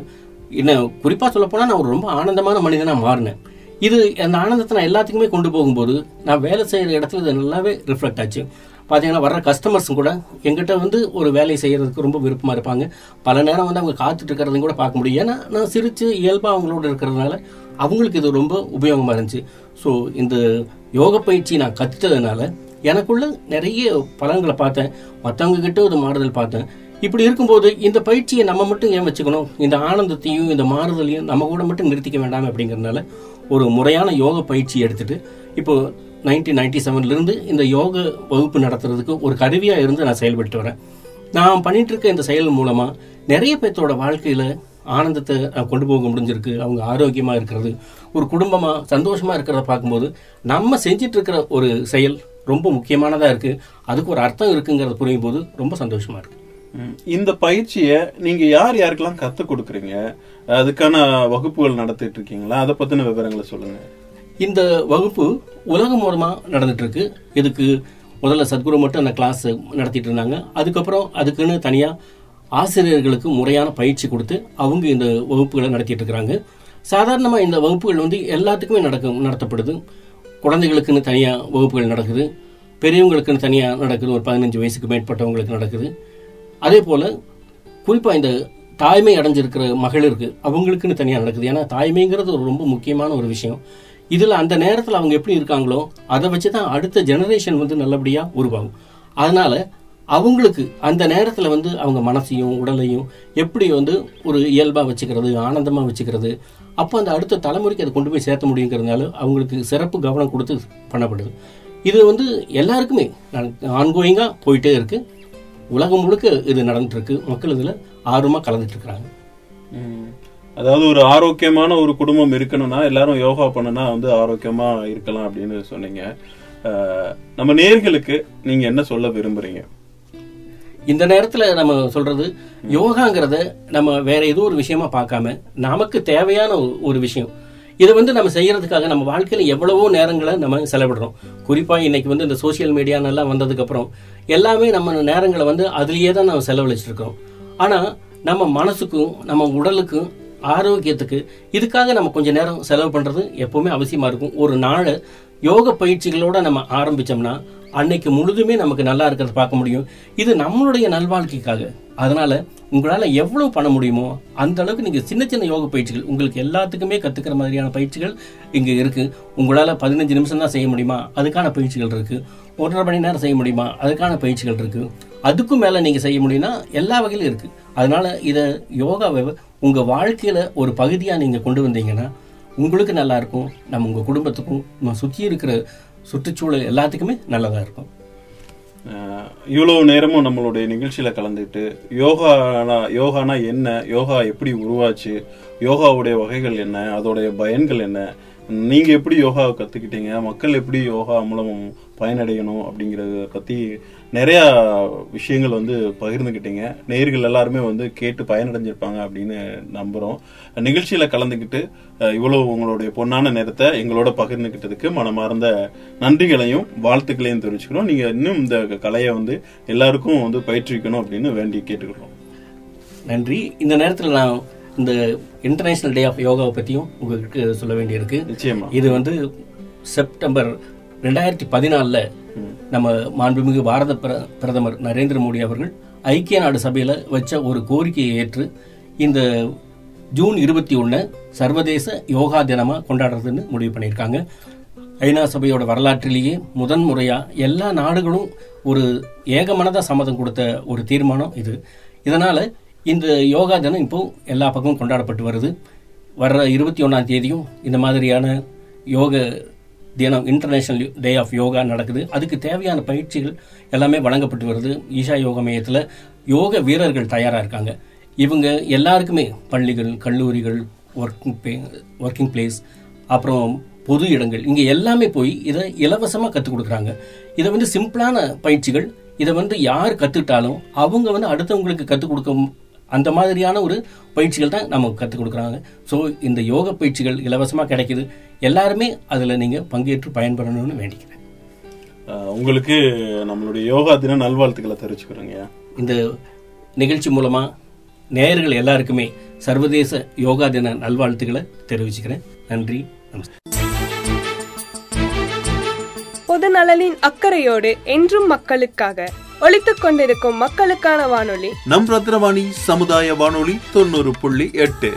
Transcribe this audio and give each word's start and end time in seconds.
என்ன 0.61 0.73
குறிப்பாக 1.05 1.31
சொல்லப்போனால் 1.35 1.69
நான் 1.71 1.81
ஒரு 1.83 1.93
ரொம்ப 1.95 2.09
ஆனந்தமான 2.19 2.61
மனிதனாக 2.67 3.05
மாறினேன். 3.07 3.39
இது 3.87 3.99
அந்த 4.25 4.37
ஆனந்தத்தை 4.43 4.75
நான் 4.77 4.89
எல்லாத்துக்குமே 4.91 5.29
கொண்டு 5.33 5.49
போகும்போது 5.55 5.95
நான் 6.27 6.45
வேலை 6.47 6.65
செய்கிற 6.73 6.93
இடத்துல 6.99 7.23
இது 7.23 7.35
நல்லாவே 7.41 7.73
ரிஃப்ளெக்ட் 7.91 8.21
ஆச்சு. 8.25 8.43
பார்த்தீங்கன்னா 8.91 9.25
வர்ற 9.25 9.39
கஸ்டமர்ஸும் 9.49 9.99
கூட 9.99 10.11
எங்கிட்ட 10.49 10.73
வந்து 10.83 10.99
ஒரு 11.19 11.29
வேலையை 11.37 11.59
செய்கிறதுக்கு 11.63 12.07
ரொம்ப 12.07 12.19
விருப்பமாக 12.25 12.57
இருப்பாங்க. 12.57 12.87
பல 13.27 13.43
நேரம் 13.49 13.69
வந்து 13.69 13.83
அவங்க 13.83 13.95
காத்துட்டு 14.03 14.31
இருக்கிறதையும் 14.31 14.67
கூட 14.67 14.75
பார்க்க 14.83 15.01
முடியும். 15.01 15.21
ஏன்னா 15.23 15.37
நான் 15.55 15.71
சிரித்து 15.75 16.07
இயல்பாக 16.23 16.55
அவங்களோட 16.55 16.85
இருக்கிறதுனால 16.91 17.35
அவங்களுக்கு 17.85 18.21
இது 18.21 18.39
ரொம்ப 18.41 18.57
உபயோகமாக 18.79 19.15
இருந்துச்சு. 19.17 19.43
ஸோ 19.85 19.93
இந்த 20.23 20.37
யோக 21.01 21.19
பயிற்சி 21.29 21.55
நான் 21.63 21.79
கற்றுட்டதுனால 21.81 22.41
எனக்குள்ள 22.91 23.25
நிறைய 23.53 23.93
பலன்களை 24.21 24.55
பார்த்தேன். 24.63 24.91
மற்றவங்க 25.25 25.61
கிட்ட 25.67 25.81
ஒரு 25.89 25.97
மாறுதல் 26.05 26.39
பார்த்தேன். 26.41 26.67
இப்படி 27.07 27.23
இருக்கும்போது 27.27 27.69
இந்த 27.87 27.99
பயிற்சியை 28.09 28.43
நம்ம 28.51 28.63
மட்டும் 28.71 28.93
ஏன் 28.97 29.07
வச்சுக்கணும்? 29.09 29.47
இந்த 29.65 29.77
ஆனந்தத்தையும் 29.89 30.51
இந்த 30.55 30.65
மாறுதலையும் 30.73 31.29
நம்ம 31.31 31.47
கூட 31.53 31.63
மட்டும் 31.71 31.89
நிறுத்திக்க 31.91 32.19
வேண்டாம் 32.23 32.49
அப்படிங்கறதுனால 32.51 33.01
ஒரு 33.55 33.65
முறையான 33.77 34.13
யோக 34.23 34.37
பயிற்சி 34.51 34.77
எடுத்துட்டு 34.87 35.17
இப்போ 35.61 35.75
நைன்டீன் 36.29 36.59
நைன்டி 36.61 36.81
செவன்லேருந்து 36.85 37.35
இந்த 37.53 37.63
யோக 37.77 37.95
வகுப்பு 38.31 38.59
நடத்துறதுக்கு 38.67 39.15
ஒரு 39.27 39.35
கருவியாக 39.43 39.83
இருந்து 39.85 40.07
நான் 40.09 40.21
செயல்பட்டு 40.23 40.61
வரேன். 40.61 40.79
நான் 41.37 41.65
பண்ணிட்டு 41.67 41.93
இருக்க 41.93 42.15
இந்த 42.15 42.25
செயல் 42.31 42.57
மூலமாக 42.59 42.97
நிறைய 43.33 43.55
பேர்த்தோட 43.63 43.93
வாழ்க்கையில 44.03 44.45
ஆனந்தத்தை 44.85 45.49
கொண்டு 45.69 45.87
போக 45.87 46.09
முடிஞ்சிருக்கு. 46.09 46.59
அவங்க 46.59 46.85
ஆரோக்கியமா 46.85 47.35
இருக்கிறது. 47.35 47.77
ஒரு 48.13 48.27
குடும்பமா 48.31 48.85
சந்தோஷமா 48.91 49.35
இருக்கிறத 49.35 49.63
பார்க்கும்போது 49.63 50.15
நம்ம 50.43 50.77
செஞ்சிட்டு 50.77 51.15
இருக்கிற 51.17 51.47
ஒரு 51.49 51.87
செயல் 51.87 52.21
ரொம்ப 52.45 52.71
முக்கியமானதா 52.71 53.23
இருக்கு. 53.23 53.61
அதுக்கு 53.85 54.11
ஒரு 54.11 54.21
அர்த்தம் 54.21 54.51
இருக்குங்கிறத 54.51 54.93
புரியும் 54.93 55.21
போது 55.21 55.45
ரொம்ப 55.57 55.77
சந்தோஷமா 55.77 56.19
இருக்கு. 56.19 56.37
ம். 56.75 56.97
இந்த 57.05 57.33
பயிற்சியை 57.33 57.99
நீங்க 58.19 58.45
யார் 58.45 58.75
யாருக்கெல்லாம் 58.75 59.21
கத்து 59.21 59.41
கொடுக்குறீங்க? 59.49 60.15
அதுக்கான 60.49 61.29
வகுப்புகள் 61.29 61.75
நடத்திட்டு 61.75 62.15
இருக்கீங்களா 62.15 62.61
அதை 62.61 62.75
பத்தின 62.79 63.05
விவரங்களை 63.05 63.45
சொல்லுங்க. 63.45 63.79
இந்த 64.39 64.85
வகுப்பு 64.85 65.43
உலகம் 65.65 66.03
மூலமா 66.03 66.39
நடந்துட்டு 66.49 66.75
இருக்கு 66.75 67.13
இதுக்கு 67.35 67.83
முதல்ல 68.23 68.45
சத்குரு 68.51 68.79
மட்டும் 68.79 69.05
அந்த 69.05 69.13
கிளாஸ் 69.13 69.49
நடத்திட்டு 69.71 70.13
இருந்தாங்க 70.13 70.47
அதுக்கப்புறம் 70.53 71.13
அதுக்குன்னு 71.13 71.59
தனியா 71.59 71.97
ஆசிரியர்களுக்கு 72.61 73.29
முறையான 73.39 73.69
பயிற்சி 73.81 74.07
கொடுத்து 74.09 74.37
அவங்க 74.65 74.85
இந்த 74.95 75.07
வகுப்புகளை 75.31 75.69
நடத்திட்டு 75.75 76.03
இருக்கிறாங்க 76.03 76.35
சாதாரணமாக 76.93 77.45
இந்த 77.47 77.59
வகுப்புகள் 77.65 78.03
வந்து 78.05 78.19
எல்லாத்துக்குமே 78.37 78.81
நடக்கும் 78.87 79.21
நடத்தப்படுது. 79.27 79.75
குழந்தைகளுக்குன்னு 80.43 81.03
தனியாக 81.11 81.45
வகுப்புகள் 81.55 81.93
நடக்குது. 81.93 82.25
பெரியவங்களுக்குன்னு 82.83 83.45
தனியாக 83.45 83.79
நடக்குது. 83.85 84.11
ஒரு 84.17 84.25
பதினஞ்சு 84.27 84.59
வயசுக்கு 84.63 84.89
மேற்பட்டவங்களுக்கு 84.93 85.57
நடக்குது. 85.57 85.87
அதே 86.67 86.81
போல் 86.89 87.07
குறிப்பாக 87.87 88.19
இந்த 88.21 88.31
தாய்மை 88.83 89.15
அடைஞ்சிருக்கிற 89.21 89.65
மகளிருக்கு 89.85 90.29
அவங்களுக்குன்னு 90.49 91.01
தனியாக 91.01 91.23
நடக்குது. 91.25 91.49
ஏன்னா 91.53 91.63
தாய்மைங்கிறது 91.75 92.31
ஒரு 92.37 92.45
ரொம்ப 92.51 92.63
முக்கியமான 92.75 93.11
ஒரு 93.21 93.29
விஷயம். 93.35 93.61
இதில் 94.15 94.41
அந்த 94.41 94.55
நேரத்தில் 94.65 94.99
அவங்க 95.01 95.15
எப்படி 95.19 95.35
இருக்காங்களோ 95.41 95.81
அதை 96.15 96.29
வச்சு 96.33 96.49
தான் 96.57 96.69
அடுத்த 96.77 97.05
ஜெனரேஷன் 97.11 97.61
வந்து 97.63 97.77
நல்லபடியாக 97.83 98.31
உருவாகும். 98.41 98.75
அதனால 99.17 99.53
அவங்களுக்கு 100.09 100.63
அந்த 100.89 101.03
நேரத்தில் 101.13 101.53
வந்து 101.55 101.71
அவங்க 101.85 102.01
மனசையும் 102.09 102.55
உடலையும் 102.63 103.07
எப்படி 103.43 103.67
வந்து 103.79 103.95
ஒரு 104.29 104.39
இயல்பாக 104.55 104.89
வச்சுக்கிறது 104.91 105.31
ஆனந்தமாக 105.47 105.89
வச்சுக்கிறது 105.91 106.31
அப்போ 106.83 106.95
அந்த 107.01 107.11
அடுத்த 107.17 107.41
தலைமுறைக்கு 107.47 107.85
அதை 107.85 107.93
கொண்டு 107.95 108.13
போய் 108.13 108.27
சேர்த்த 108.27 108.51
முடியுங்கிறதுனால 108.51 109.03
அவங்களுக்கு 109.23 109.57
சிறப்பு 109.71 109.97
கவனம் 110.07 110.33
கொடுத்து 110.33 110.55
பண்ணப்படுது. 110.93 111.31
இது 111.91 111.99
வந்து 112.11 112.27
எல்லாருக்குமே 112.61 113.07
ஆன்கோயிங்காக 113.81 114.31
போயிட்டே 114.45 114.73
இருக்குது 114.79 115.07
உலகம் 115.77 116.03
முழுக்க 116.05 116.31
இது 116.51 116.61
நடந்துட்டுருக்கு. 116.71 117.15
மக்கள் 117.31 117.55
இதில் 117.57 117.79
ஆர்வமாக 118.15 118.45
கலந்துட்டுருக்குறாங்க. 118.47 119.07
அதாவது 120.57 120.85
ஒரு 120.93 121.03
ஆரோக்கியமான 121.15 121.77
ஒரு 121.83 121.93
குடும்பம் 122.01 122.35
இருக்கணும்னா 122.39 122.81
எல்லாரும் 122.91 123.23
யோகா 123.27 123.47
பண்ணுனா 123.55 123.85
வந்து 123.95 124.09
ஆரோக்கியமாக 124.21 124.89
இருக்கலாம் 124.93 125.27
அப்படின்னு 125.29 125.57
சொன்னீங்க. 125.71 126.03
நம்ம 127.39 127.55
நேர்களுக்கு 127.61 128.17
நீங்கள் 128.49 128.71
என்ன 128.73 128.83
சொல்ல 128.91 129.09
விரும்புறீங்க? 129.17 129.63
இந்த 130.87 131.07
நேரத்தில் 131.07 131.55
நம்ம 131.55 131.89
சொல்றது 131.89 132.35
யோகாங்கிறத 132.71 133.55
நம்ம 133.71 134.01
வேற 134.01 134.27
ஏதோ 134.27 134.41
ஒரு 134.41 134.55
விஷயமா 134.55 134.89
பார்க்காம 134.89 135.41
நமக்கு 135.55 136.03
தேவையான 136.03 136.55
ஒரு- 136.55 136.79
விஷயம். 136.99 137.29
இதை 137.77 137.95
வந்து 137.95 138.13
நம்ம 138.13 138.31
செய்யறதுக்காக 138.31 138.87
நம்ம 138.87 139.19
வாழ்க்கையில 139.19 139.47
எவ்வளவோ 139.47 139.91
நேரங்களை 139.91 140.37
நம்ம 140.37 140.59
செலவிடுறோம். 140.59 141.13
குறிப்பா 141.49 141.79
இன்னைக்கு 141.79 142.09
வந்து 142.09 142.25
இந்த 142.25 142.35
சோஷியல் 142.35 142.71
மீடியா 142.71 142.99
வந்ததுக்கப்புறம் 142.99 143.25
வந்ததுக்கு 143.25 143.61
அப்புறம் 143.61 143.91
எல்லாமே 144.27 144.71
நம்ம 144.71 144.93
நேரங்களை 144.93 145.45
வந்து 145.45 145.69
அதுலேயே 145.69 146.11
தான் 146.11 146.25
நம்ம 146.25 146.43
செலவழிச்சிட்டு 146.47 146.85
இருக்கோம் 146.85 147.15
ஆனா 147.57 147.97
நம்ம 148.25 148.65
மனசுக்கும் 148.65 149.25
நம்ம 149.25 149.45
உடலுக்கும் 149.45 150.13
ஆரோக்கியத்துக்கு 150.43 151.27
இதுக்காக 151.53 151.93
நம்ம 151.93 152.09
கொஞ்ச 152.09 152.31
நேரம் 152.31 152.63
செலவு 152.63 153.01
பண்றது 153.01 153.31
எப்பவுமே 153.35 153.71
அவசியமா 153.71 154.07
இருக்கும். 154.07 154.37
ஒரு 154.37 154.57
நாளை 154.57 155.03
யோக 155.41 155.77
பயிற்சிகளோட 155.81 156.41
நம்ம 156.41 156.61
ஆரம்பிச்சோம்னா 156.71 157.43
அன்னைக்கு 157.81 158.09
முழுதுமே 158.17 158.57
நமக்கு 158.63 158.83
நல்லா 158.91 159.07
இருக்கிறத 159.09 159.35
பார்க்க 159.41 159.61
முடியும். 159.61 159.87
இது 160.23 160.33
நம்மளுடைய 160.43 160.87
நல்வாழ்க்கைக்காக. 160.97 161.63
அதனால 162.03 162.33
உங்களால் 162.71 163.13
எவ்வளவு 163.23 163.51
பண்ண 163.57 163.69
முடியுமோ 163.69 164.07
அந்த 164.43 164.59
அளவுக்கு 164.63 164.87
நீங்க 164.87 165.01
சின்ன 165.11 165.23
சின்ன 165.33 165.45
யோக 165.51 165.67
பயிற்சிகள் 165.67 166.07
உங்களுக்கு 166.13 166.39
எல்லாத்துக்குமே 166.43 166.97
கத்துக்கிற 167.05 167.35
மாதிரியான 167.41 167.69
பயிற்சிகள் 167.77 168.15
இங்க 168.59 168.71
இருக்கு. 168.83 169.05
உங்களால 169.37 169.75
பதினஞ்சு 169.83 170.17
நிமிஷம் 170.19 170.43
தான் 170.45 170.53
செய்ய 170.55 170.69
முடியுமா? 170.69 170.99
அதுக்கான 171.17 171.53
பயிற்சிகள் 171.53 171.93
இருக்கு. 171.97 172.19
ஒன்றரை 172.57 172.85
மணி 172.89 173.05
நேரம் 173.05 173.23
செய்ய 173.25 173.37
முடியுமா? 173.41 173.67
அதுக்கான 173.85 174.17
பயிற்சிகள் 174.25 174.59
இருக்கு. 174.63 174.83
அதுக்கும் 175.29 175.63
மேல 175.65 175.81
நீங்க 175.81 176.01
செய்ய 176.07 176.19
முடியும்னா 176.21 176.53
எல்லா 176.81 176.99
வகையிலும் 177.01 177.29
இருக்கு. 177.31 177.49
அதனால 177.75 178.19
இதை 178.31 178.45
யோகாவை 178.85 179.23
உங்க 179.61 179.81
வாழ்க்கையில 179.95 180.39
ஒரு 180.55 180.73
பகுதியா 180.83 181.17
நீங்க 181.17 181.39
கொண்டு 181.47 181.63
வந்தீங்கன்னா 181.69 182.07
உங்களுக்கு 182.57 182.93
நல்லா 182.93 183.17
இருக்கும். 183.21 183.47
நம்ம 183.71 183.89
உங்க 183.89 184.03
குடும்பத்துக்கும் 184.09 184.65
நம்ம 184.81 184.97
சுற்றி 184.99 185.23
இருக்கிற 185.25 185.53
சுற்றுச்சூழல் 186.11 186.69
எல்லாத்துக்குமே 186.71 187.17
நல்லதாக 187.35 187.65
இருக்கும். 187.67 187.91
இவ்வளோ 188.87 189.51
இவ்வளவு 189.55 189.85
நேரமும் 189.91 190.25
நம்மளுடைய 190.27 190.65
நிகழ்ச்சியில் 190.73 191.17
கலந்துட்டு 191.19 191.63
யோகானா 192.01 192.77
யோகானா 192.99 193.35
என்ன? 193.53 193.69
யோகா 193.95 194.17
எப்படி 194.33 194.53
உருவாச்சு? 194.65 195.15
யோகாவுடைய 195.69 196.15
வகைகள் 196.23 196.57
என்ன? 196.65 196.79
அதோடைய 196.99 197.29
பயன்கள் 197.41 197.85
என்ன? 197.87 198.01
நீங்கள் 198.71 198.97
எப்படி 198.97 199.17
யோகாவை 199.23 199.53
கற்றுக்கிட்டீங்க 199.59 200.21
மக்கள் 200.29 200.59
எப்படி 200.61 200.81
யோகா 200.95 201.17
மூலம் 201.29 201.53
பயனடையணும் 202.01 202.65
அப்படிங்கிறத 202.69 203.25
பற்றி 203.37 203.57
நிறைய 204.15 204.39
விஷயங்கள் 205.13 205.51
வந்து 205.51 205.75
பகிர்ந்துக்கிட்டீங்க 206.01 206.63
நேர்கள் 206.89 207.23
எல்லாருமே 207.23 207.61
வந்து 207.61 207.93
கேட்டு 207.93 208.23
பயனடைஞ்சிருப்பாங்க 208.23 208.99
அப்படின்னு 209.05 209.37
நம்புறோம். 209.73 210.17
நிகழ்ச்சியில 210.61 211.05
கலந்துக்கிட்டு 211.07 211.61
அஹ், 211.99 212.15
இவ்வளவு 212.15 212.49
உங்களுடைய 212.49 212.93
பொன்னான 212.97 213.33
நேரத்தை 213.33 213.67
எங்களோட 213.81 214.09
பகிர்ந்துக்கிட்டதுக்கு 214.17 214.91
மனமார்ந்த 214.91 215.49
நன்றிகளையும் 216.01 216.67
வாழ்த்துக்களையும் 216.83 217.43
தெரிவிச்சுக்கிறோம். 217.43 217.83
நீங்க 217.83 218.09
இன்னும் 218.09 218.37
இந்த 218.37 218.57
கலையை 218.79 219.11
வந்து 219.11 219.37
எல்லாருக்கும் 219.67 220.23
வந்து 220.23 220.39
பயிற்றுவிக்கணும் 220.41 221.03
அப்படின்னு 221.03 221.33
வேண்டி 221.33 221.63
கேட்டுக்கிறோம் 221.67 222.13
நன்றி. 223.07 223.53
இந்த 223.59 223.77
நேரத்துல 223.77 224.11
நான் 224.11 224.43
இந்த 224.77 224.93
இன்டர்நேஷனல் 225.43 225.95
டே 225.95 226.05
ஆஃப் 226.05 226.19
யோகாவை 226.19 226.53
பத்தியும் 226.55 226.89
உங்களுக்கு 227.01 227.55
சொல்ல 227.55 227.75
வேண்டியிருக்கு. 227.75 228.21
நிச்சயமா. 228.31 228.69
இது 228.71 228.91
வந்து 228.91 229.13
செப்டம்பர் 229.83 230.51
ரெண்டாயிரத்தி 231.03 231.47
பதினாலில் 231.51 232.03
நம்ம 232.71 232.93
மாண்புமிகு 232.93 233.63
பாரத 233.63 233.95
பிர- 233.95 234.27
பிரதமர் 234.41 234.81
நரேந்திர 234.81 235.19
மோடி 235.19 235.41
அவர்கள் 235.41 235.73
ஐக்கிய 236.03 236.41
நாடு 236.41 236.59
சபையில் 236.59 237.07
வச்ச 237.11 237.43
ஒரு 237.43 237.65
கோரிக்கையை 237.65 238.17
ஏற்று 238.17 238.53
இந்த 238.97 239.47
ஜூன் 240.13 240.37
இருபத்தி 240.37 240.75
ஒன்று 240.75 240.99
சர்வதேச 241.31 242.05
யோகா 242.07 242.43
தினமாக 242.43 242.85
கொண்டாடுறதுன்னு 242.89 243.49
முடிவு 243.49 243.79
பண்ணியிருக்காங்க. 243.79 244.27
ஐநா 244.99 245.23
சபையோட 245.25 245.65
வரலாற்றிலேயே 245.65 246.41
முதன் 246.55 246.81
முறையாக 246.81 247.33
எல்லா 247.35 247.73
நாடுகளும் 247.73 248.29
ஒரு 248.63 249.05
ஏகமனதாக 249.25 249.79
சம்மதம் 249.79 250.17
கொடுத்த 250.17 250.63
ஒரு 250.65 250.85
தீர்மானம் 250.85 251.33
இது. 251.35 251.65
இதனால் 252.05 252.55
இந்த 252.83 253.23
யோகா 253.27 253.59
தினம் 253.59 253.81
இப்போ 253.81 254.13
எல்லா 254.25 254.51
பக்கமும் 254.51 254.79
கொண்டாடப்பட்டு 254.79 255.31
வருது. 255.31 255.57
வர்ற 256.19 256.47
இருபத்தி 256.47 256.85
ஒன்றாம் 256.85 257.05
தேதியும் 257.05 257.45
இந்த 257.63 257.79
மாதிரியான 257.79 258.43
யோக 258.85 259.45
தினம் 259.97 260.27
இன்டர்நேஷனல் 260.33 260.93
டே 261.05 261.11
ஆஃப் 261.23 261.35
யோகா 261.41 261.63
நடக்குது. 261.73 262.03
அதுக்கு 262.11 262.39
தேவையான 262.39 262.81
பயிற்சிகள் 262.91 263.35
எல்லாமே 263.71 263.99
வழங்கப்பட்டு 264.07 264.47
வருது. 264.53 264.73
ஈஷா 265.01 265.19
யோக 265.27 265.43
மையத்தில் 265.43 265.81
யோக 266.27 266.61
வீரர்கள் 266.61 267.13
தயாராக 267.15 267.43
இருக்காங்க. 267.45 267.73
இவங்க 268.17 268.49
எல்லாருக்குமே 268.79 269.27
பள்ளிகள் 269.53 269.93
கல்லூரிகள் 269.97 270.59
ஒர்க்கிங் 271.03 271.39
ஒர்க்கிங் 272.05 272.33
பிளேஸ் 272.35 272.59
அப்புறம் 273.15 273.55
பொது 273.87 274.05
இடங்கள் 274.09 274.45
இங்கே 274.51 274.65
எல்லாமே 274.75 275.07
போய் 275.17 275.33
இதை 275.45 275.65
இலவசமாக 275.77 276.31
கற்றுக் 276.35 276.55
கொடுக்குறாங்க. 276.55 276.91
இதை 277.37 277.49
வந்து 277.55 277.67
சிம்பிளான 277.75 278.19
பயிற்சிகள் 278.41 278.87
இதை 279.23 279.33
வந்து 279.35 279.57
யார் 279.61 279.93
கற்றுக்கிட்டாலும் 279.95 280.61
அவங்க 280.83 281.09
வந்து 281.17 281.29
அடுத்தவங்களுக்கு 281.33 281.85
கற்றுக் 281.85 282.13
கொடுக்க 282.13 282.33
அந்த 282.97 283.09
மாதிரியான 283.19 283.63
ஒரு 283.67 283.77
பயிற்சிகள் 284.17 284.55
தான் 284.55 284.71
நமக்கு 284.75 284.99
கற்றுக் 285.01 285.21
கொடுக்குறாங்க. 285.21 285.59
ஸோ 285.91 285.97
இந்த 286.29 286.41
யோக 286.53 286.75
பயிற்சிகள் 286.81 287.19
இலவசமாக 287.29 287.69
கிடைக்குது. 287.73 288.05
எல்லாருமே 288.49 288.89
அதில் 289.15 289.41
நீங்கள் 289.43 289.67
பங்கேற்று 289.75 290.17
பயன்பெறணும்னு 290.19 290.81
வேண்டிக்கிறேன். 290.83 291.21
உங்களுக்கு 292.39 292.77
நம்மளுடைய 293.31 293.65
யோகா 293.75 293.93
தின 294.01 294.19
நல்வாழ்த்துக்களை 294.25 294.77
தெரிவிச்சுக்கிறோங்க. 294.81 295.37
இந்த 295.83 295.93
நிகழ்ச்சி 296.83 297.11
மூலமாக 297.17 297.53
நேயர்கள் 298.17 298.59
எல்லாருக்குமே 298.61 299.07
சர்வதேச 299.47 300.01
யோகா 300.27 300.47
தின 300.55 300.75
நல்வாழ்த்துக்களை 300.85 301.43
தெரிவிச்சுக்கிறேன். 301.71 302.23
நன்றி 302.51 302.81
நமஸ்காரம். 303.13 303.41
பொது 306.29 306.49
நலனின் 306.57 306.97
அக்கறையோடு 307.09 307.71
என்றும் 307.95 308.29
மக்களுக்காக 308.35 309.09
ஒழித்துக் 309.45 309.81
கொண்டிருக்கும் 309.81 310.37
மக்களுக்கான 310.37 311.07
வானொலி. 311.07 311.49
நம் 311.65 311.89
ரத்னவாணி 311.89 312.51
சமுதாய 312.51 313.15
வானொலி 313.15 313.59
தொண்ணூறு 313.73 314.11
புள்ளி 314.21 314.51
எட்டு. 314.53 314.93